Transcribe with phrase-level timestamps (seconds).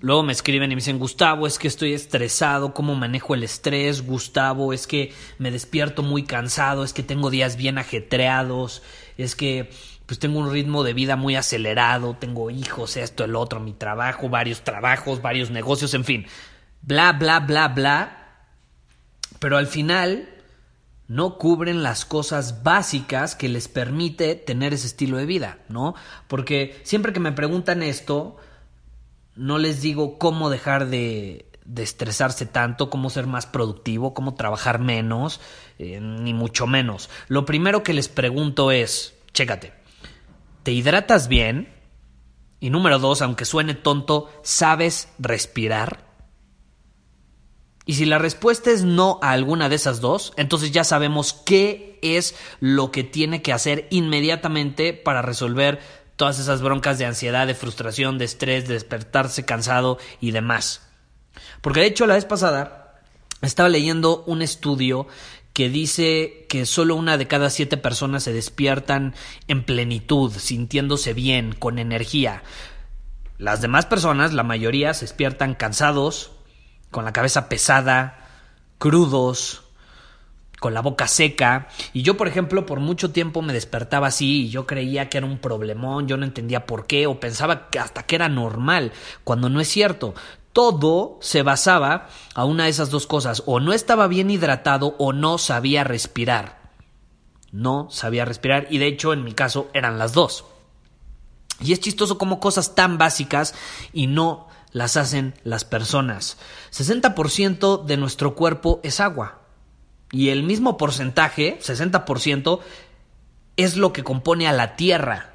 [0.00, 4.06] Luego me escriben y me dicen, Gustavo, es que estoy estresado, ¿cómo manejo el estrés?
[4.06, 8.82] Gustavo, es que me despierto muy cansado, es que tengo días bien ajetreados,
[9.16, 9.70] es que
[10.06, 14.28] pues tengo un ritmo de vida muy acelerado, tengo hijos, esto, el otro, mi trabajo,
[14.28, 16.26] varios trabajos, varios negocios, en fin,
[16.80, 18.46] bla, bla, bla, bla.
[19.40, 20.28] Pero al final
[21.08, 25.94] no cubren las cosas básicas que les permite tener ese estilo de vida, ¿no?
[26.28, 28.36] Porque siempre que me preguntan esto,
[29.38, 35.40] no les digo cómo dejar de, estresarse tanto, cómo ser más productivo, cómo trabajar menos,
[35.78, 37.08] eh, ni mucho menos.
[37.28, 39.72] Lo primero que les pregunto es, chécate,
[40.64, 41.72] ¿te hidratas bien?
[42.58, 46.08] Y número dos, aunque suene tonto, ¿sabes respirar?
[47.86, 51.98] Y si la respuesta es no a alguna de esas dos, entonces ya sabemos qué
[52.02, 55.78] es lo que tiene que hacer inmediatamente para resolver
[56.18, 60.82] todas esas broncas de ansiedad, de frustración, de estrés, de despertarse cansado y demás.
[61.60, 63.00] Porque de hecho la vez pasada
[63.40, 65.06] estaba leyendo un estudio
[65.52, 69.14] que dice que solo una de cada siete personas se despiertan
[69.46, 72.42] en plenitud, sintiéndose bien, con energía.
[73.38, 76.32] Las demás personas, la mayoría, se despiertan cansados,
[76.90, 78.26] con la cabeza pesada,
[78.78, 79.67] crudos,
[80.58, 81.68] con la boca seca.
[81.92, 85.26] Y yo, por ejemplo, por mucho tiempo me despertaba así y yo creía que era
[85.26, 88.92] un problemón, yo no entendía por qué o pensaba que hasta que era normal,
[89.24, 90.14] cuando no es cierto.
[90.52, 95.12] Todo se basaba a una de esas dos cosas, o no estaba bien hidratado o
[95.12, 96.58] no sabía respirar.
[97.52, 100.44] No sabía respirar y de hecho en mi caso eran las dos.
[101.60, 103.54] Y es chistoso como cosas tan básicas
[103.92, 106.36] y no las hacen las personas.
[106.72, 109.37] 60% de nuestro cuerpo es agua.
[110.10, 112.60] Y el mismo porcentaje, 60%,
[113.56, 115.32] es lo que compone a la Tierra.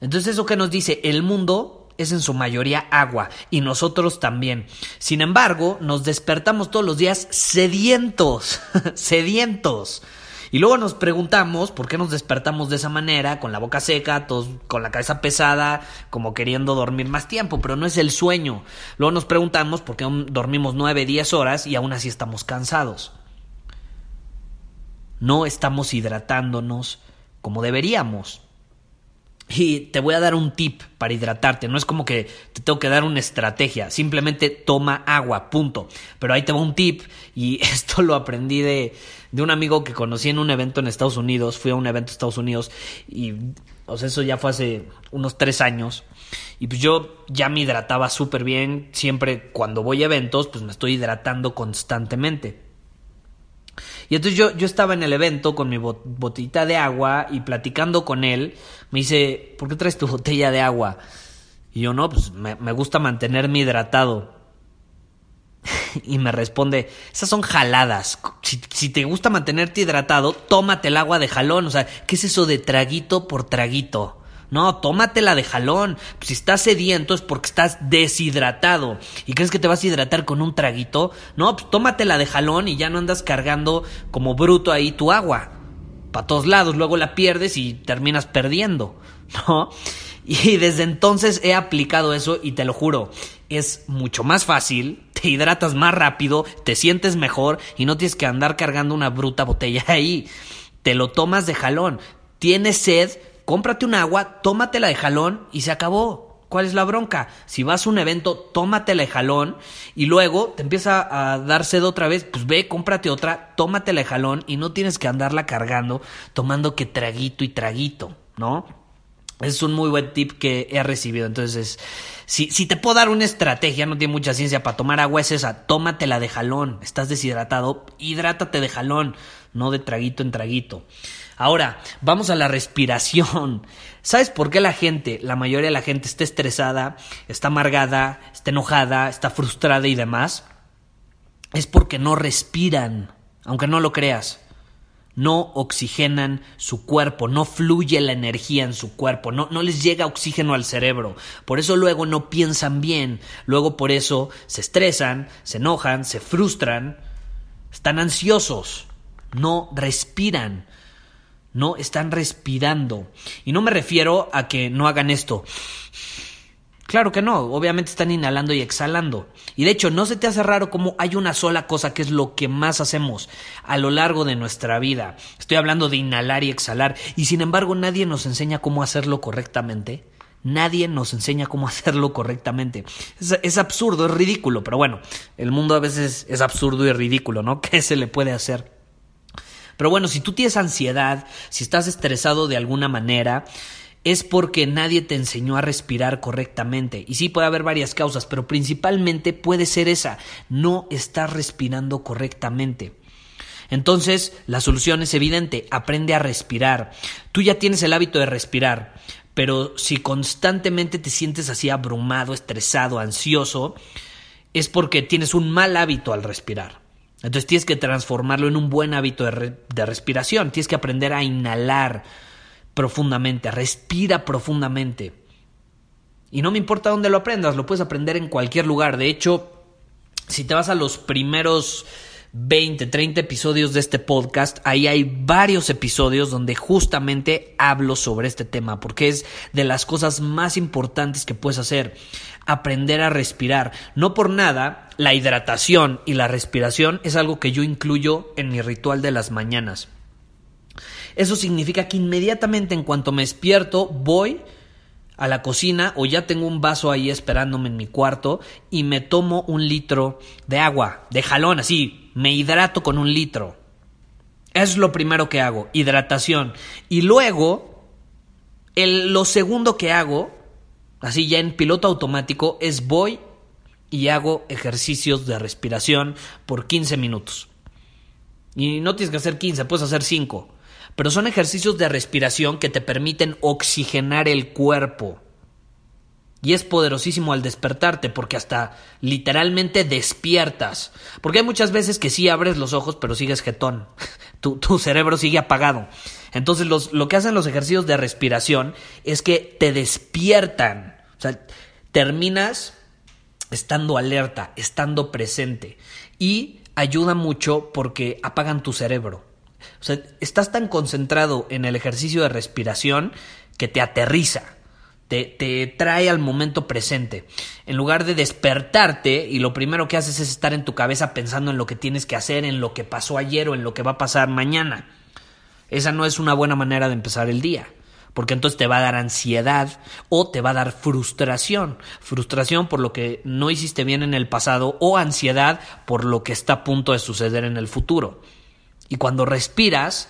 [0.00, 4.66] Entonces eso que nos dice, el mundo es en su mayoría agua y nosotros también.
[4.98, 8.60] Sin embargo, nos despertamos todos los días sedientos,
[8.94, 10.02] sedientos.
[10.52, 14.26] Y luego nos preguntamos por qué nos despertamos de esa manera, con la boca seca,
[14.66, 18.64] con la cabeza pesada, como queriendo dormir más tiempo, pero no es el sueño.
[18.96, 23.12] Luego nos preguntamos por qué dormimos 9, 10 horas y aún así estamos cansados
[25.20, 26.98] no estamos hidratándonos
[27.40, 28.42] como deberíamos.
[29.52, 31.66] Y te voy a dar un tip para hidratarte.
[31.66, 33.90] No es como que te tengo que dar una estrategia.
[33.90, 35.88] Simplemente toma agua, punto.
[36.20, 37.02] Pero ahí te va un tip.
[37.34, 38.94] Y esto lo aprendí de,
[39.32, 41.58] de un amigo que conocí en un evento en Estados Unidos.
[41.58, 42.70] Fui a un evento en Estados Unidos.
[43.08, 43.34] Y
[43.86, 46.04] o eso ya fue hace unos tres años.
[46.60, 48.88] Y pues yo ya me hidrataba súper bien.
[48.92, 52.69] Siempre cuando voy a eventos, pues me estoy hidratando constantemente.
[54.10, 58.04] Y entonces yo, yo estaba en el evento con mi botellita de agua y platicando
[58.04, 58.56] con él,
[58.90, 60.98] me dice, ¿por qué traes tu botella de agua?
[61.72, 64.34] Y yo, no, pues me, gusta mantenerme hidratado.
[66.02, 68.18] y me responde, esas son jaladas.
[68.42, 71.66] Si, si, te gusta mantenerte hidratado, tómate el agua de jalón.
[71.66, 74.19] O sea, ¿qué es eso de traguito por traguito?
[74.50, 75.96] No, tómatela de jalón.
[76.20, 78.98] Si estás sediento es porque estás deshidratado.
[79.26, 81.12] ¿Y crees que te vas a hidratar con un traguito?
[81.36, 85.52] No, pues tómatela de jalón y ya no andas cargando como bruto ahí tu agua.
[86.12, 88.96] Para todos lados, luego la pierdes y terminas perdiendo.
[89.48, 89.70] ¿No?
[90.24, 93.10] Y desde entonces he aplicado eso y te lo juro,
[93.48, 98.26] es mucho más fácil, te hidratas más rápido, te sientes mejor y no tienes que
[98.26, 100.28] andar cargando una bruta botella ahí.
[100.82, 102.00] Te lo tomas de jalón.
[102.38, 103.10] Tienes sed,
[103.50, 106.38] cómprate un agua, tómatela de jalón y se acabó.
[106.48, 107.26] ¿Cuál es la bronca?
[107.46, 109.56] Si vas a un evento, tómatela de jalón
[109.96, 114.04] y luego te empieza a dar sed otra vez, pues ve, cómprate otra, tómatela de
[114.04, 116.00] jalón y no tienes que andarla cargando
[116.32, 118.66] tomando que traguito y traguito, ¿no?
[119.40, 121.26] Es un muy buen tip que he recibido.
[121.26, 121.80] Entonces,
[122.26, 125.32] si, si te puedo dar una estrategia, no tiene mucha ciencia para tomar agua, es
[125.32, 125.66] esa.
[125.66, 126.78] Tómatela de jalón.
[126.82, 129.16] Estás deshidratado, hidrátate de jalón,
[129.54, 130.84] no de traguito en traguito.
[131.40, 133.66] Ahora, vamos a la respiración.
[134.02, 136.98] ¿Sabes por qué la gente, la mayoría de la gente está estresada,
[137.28, 140.44] está amargada, está enojada, está frustrada y demás?
[141.54, 143.14] Es porque no respiran,
[143.46, 144.40] aunque no lo creas
[145.16, 150.06] no oxigenan su cuerpo, no fluye la energía en su cuerpo, no, no, les llega
[150.06, 151.16] oxígeno al cerebro.
[151.44, 157.00] Por eso luego no piensan bien, luego por eso se estresan, se enojan, se frustran,
[157.72, 158.86] están ansiosos,
[159.34, 160.64] no respiran,
[161.52, 163.06] no están respirando.
[163.44, 165.44] Y no me refiero a que no hagan esto.
[166.90, 169.28] Claro que no, obviamente están inhalando y exhalando.
[169.54, 172.10] Y de hecho, no se te hace raro cómo hay una sola cosa que es
[172.10, 173.28] lo que más hacemos
[173.62, 175.16] a lo largo de nuestra vida.
[175.38, 176.96] Estoy hablando de inhalar y exhalar.
[177.14, 180.02] Y sin embargo, nadie nos enseña cómo hacerlo correctamente.
[180.42, 182.84] Nadie nos enseña cómo hacerlo correctamente.
[183.20, 184.98] Es, es, absurdo, es ridículo, pero bueno,
[185.36, 187.60] el mundo a veces es absurdo y ridículo, ¿no?
[187.60, 188.79] ¿Qué se le puede hacer?
[189.80, 193.46] Pero bueno, si tú tienes ansiedad, si estás estresado de alguna manera,
[194.04, 197.02] es porque nadie te enseñó a respirar correctamente.
[197.08, 200.18] Y sí puede haber varias causas, pero principalmente puede ser esa,
[200.50, 202.92] no estás respirando correctamente.
[203.70, 206.90] Entonces, la solución es evidente, aprende a respirar.
[207.32, 208.92] Tú ya tienes el hábito de respirar,
[209.32, 213.76] pero si constantemente te sientes así abrumado, estresado, ansioso,
[214.52, 216.79] es porque tienes un mal hábito al respirar.
[217.22, 221.22] Entonces tienes que transformarlo en un buen hábito de, de respiración, tienes que aprender a
[221.22, 222.02] inhalar
[222.74, 225.12] profundamente, respira profundamente.
[226.30, 228.96] Y no me importa dónde lo aprendas, lo puedes aprender en cualquier lugar.
[228.96, 229.52] De hecho,
[230.28, 231.84] si te vas a los primeros
[232.32, 238.44] 20, 30 episodios de este podcast, ahí hay varios episodios donde justamente hablo sobre este
[238.44, 241.96] tema, porque es de las cosas más importantes que puedes hacer,
[242.46, 243.72] aprender a respirar.
[243.96, 248.60] No por nada, la hidratación y la respiración es algo que yo incluyo en mi
[248.60, 249.88] ritual de las mañanas.
[251.16, 254.42] Eso significa que inmediatamente en cuanto me despierto voy
[255.16, 259.00] a la cocina o ya tengo un vaso ahí esperándome en mi cuarto y me
[259.00, 263.56] tomo un litro de agua, de jalón, así, me hidrato con un litro.
[264.52, 266.52] Es lo primero que hago, hidratación.
[266.90, 267.86] Y luego,
[268.76, 270.30] lo segundo que hago,
[271.00, 273.18] así ya en piloto automático, es voy
[273.90, 276.14] y hago ejercicios de respiración
[276.46, 277.48] por 15 minutos.
[278.54, 280.60] Y no tienes que hacer 15, puedes hacer 5
[281.00, 285.18] pero son ejercicios de respiración que te permiten oxigenar el cuerpo.
[286.42, 290.92] Y es poderosísimo al despertarte porque hasta literalmente despiertas.
[291.20, 293.88] Porque hay muchas veces que sí abres los ojos pero sigues jetón.
[294.40, 295.86] Tu, tu cerebro sigue apagado.
[296.32, 300.96] Entonces los, lo que hacen los ejercicios de respiración es que te despiertan.
[301.18, 301.46] O sea,
[301.92, 302.72] terminas
[303.50, 305.78] estando alerta, estando presente.
[306.18, 309.24] Y ayuda mucho porque apagan tu cerebro.
[309.80, 313.12] O sea, estás tan concentrado en el ejercicio de respiración
[313.58, 314.42] que te aterriza,
[315.08, 317.26] te, te, trae al momento presente.
[317.66, 321.50] En lugar de despertarte y lo primero que haces es estar en tu cabeza pensando
[321.50, 323.82] en lo que tienes que hacer, en lo que pasó ayer o en lo que
[323.82, 324.88] va a pasar mañana.
[325.68, 327.68] Esa no es una buena manera de empezar el día.
[328.14, 331.78] Porque entonces te va a dar ansiedad o te va a dar frustración.
[332.00, 336.32] Frustración por lo que no hiciste bien en el pasado o ansiedad por lo que
[336.32, 338.22] está a punto de suceder en el futuro.
[338.88, 340.08] Y cuando respiras,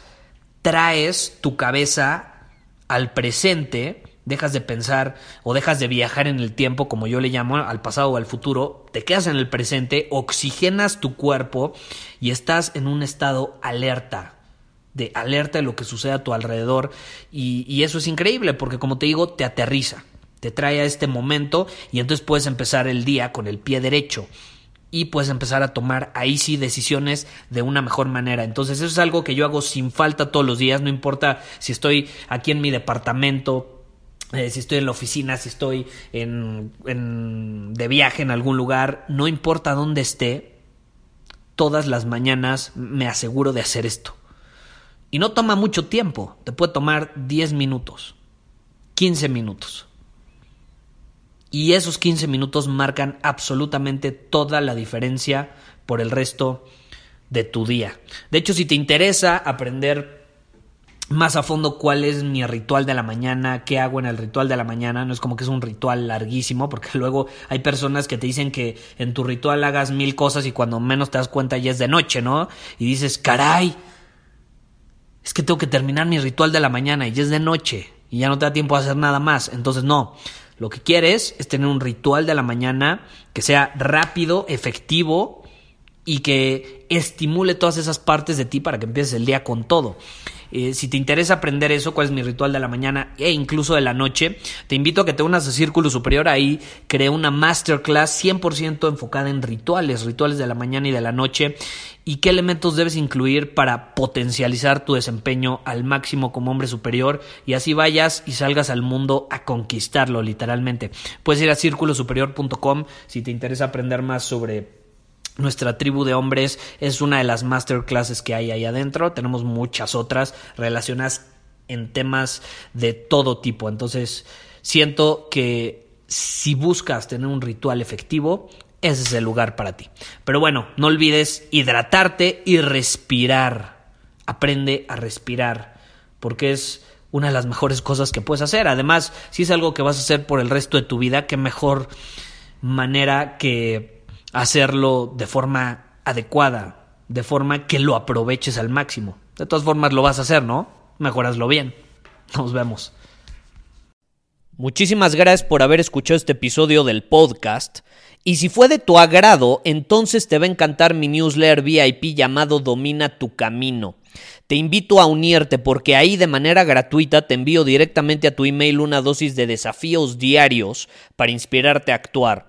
[0.62, 2.48] traes tu cabeza
[2.88, 7.28] al presente, dejas de pensar o dejas de viajar en el tiempo, como yo le
[7.28, 11.74] llamo, al pasado o al futuro, te quedas en el presente, oxigenas tu cuerpo
[12.20, 14.39] y estás en un estado alerta,
[14.94, 16.90] de alerta de lo que sucede a tu alrededor.
[17.30, 20.04] Y, eso es increíble porque, como te digo, te aterriza,
[20.40, 24.26] te trae a este momento y entonces puedes empezar el día con el pie derecho
[24.90, 28.42] y puedes empezar a tomar ahí sí decisiones de una mejor manera.
[28.44, 31.72] Entonces eso es algo que yo hago sin falta todos los días, no importa si
[31.72, 33.84] estoy aquí en mi departamento,
[34.32, 39.04] eh, si estoy en la oficina, si estoy en, en, de viaje en algún lugar,
[39.08, 40.58] no importa dónde esté,
[41.54, 44.19] todas las mañanas me aseguro de hacer esto.
[45.10, 48.14] Y no toma mucho tiempo, te puede tomar 10 minutos,
[48.94, 49.86] 15 minutos.
[51.50, 55.50] Y esos 15 minutos marcan absolutamente toda la diferencia
[55.84, 56.64] por el resto
[57.28, 57.98] de tu día.
[58.30, 60.20] De hecho, si te interesa aprender
[61.10, 64.48] más a fondo cuál es mi ritual de la mañana, qué hago en el ritual
[64.48, 68.06] de la mañana, no es como que es un ritual larguísimo, porque luego hay personas
[68.06, 71.26] que te dicen que en tu ritual hagas mil cosas y cuando menos te das
[71.26, 72.48] cuenta ya es de noche, ¿no?
[72.78, 73.74] Y dices, caray,
[75.22, 77.92] es que tengo que terminar mi ritual de la mañana y ya es de noche.
[78.10, 79.50] y ya no te da tiempo a hacer nada más.
[79.52, 80.16] Entonces, no.
[80.58, 85.44] Lo que quieres es tener un ritual de la mañana que sea rápido, efectivo
[86.04, 89.96] y que estimule todas esas partes de ti para que empieces el día con todo.
[90.52, 93.74] Eh, si te interesa aprender eso, cuál es mi ritual de la mañana e incluso
[93.74, 96.28] de la noche, te invito a que te unas a Círculo Superior.
[96.28, 101.12] Ahí creé una masterclass 100% enfocada en rituales, rituales de la mañana y de la
[101.12, 101.56] noche
[102.04, 107.54] y qué elementos debes incluir para potencializar tu desempeño al máximo como hombre superior y
[107.54, 110.90] así vayas y salgas al mundo a conquistarlo literalmente.
[111.22, 114.79] Puedes ir a círculosuperior.com si te interesa aprender más sobre
[115.40, 119.12] nuestra tribu de hombres es una de las masterclasses que hay ahí adentro.
[119.12, 121.26] Tenemos muchas otras relacionadas
[121.68, 122.42] en temas
[122.74, 123.68] de todo tipo.
[123.68, 124.26] Entonces,
[124.62, 128.48] siento que si buscas tener un ritual efectivo,
[128.82, 129.88] ese es el lugar para ti.
[130.24, 133.78] Pero bueno, no olvides hidratarte y respirar.
[134.26, 135.80] Aprende a respirar,
[136.18, 138.68] porque es una de las mejores cosas que puedes hacer.
[138.68, 141.36] Además, si es algo que vas a hacer por el resto de tu vida, qué
[141.36, 141.88] mejor
[142.60, 143.99] manera que
[144.32, 149.18] hacerlo de forma adecuada, de forma que lo aproveches al máximo.
[149.36, 150.68] De todas formas lo vas a hacer, ¿no?
[150.98, 151.74] Mejoraslo bien.
[152.36, 152.92] Nos vemos.
[154.56, 157.78] Muchísimas gracias por haber escuchado este episodio del podcast.
[158.24, 162.60] Y si fue de tu agrado, entonces te va a encantar mi newsletter VIP llamado
[162.60, 163.94] Domina tu Camino.
[164.46, 168.80] Te invito a unirte porque ahí de manera gratuita te envío directamente a tu email
[168.80, 172.48] una dosis de desafíos diarios para inspirarte a actuar.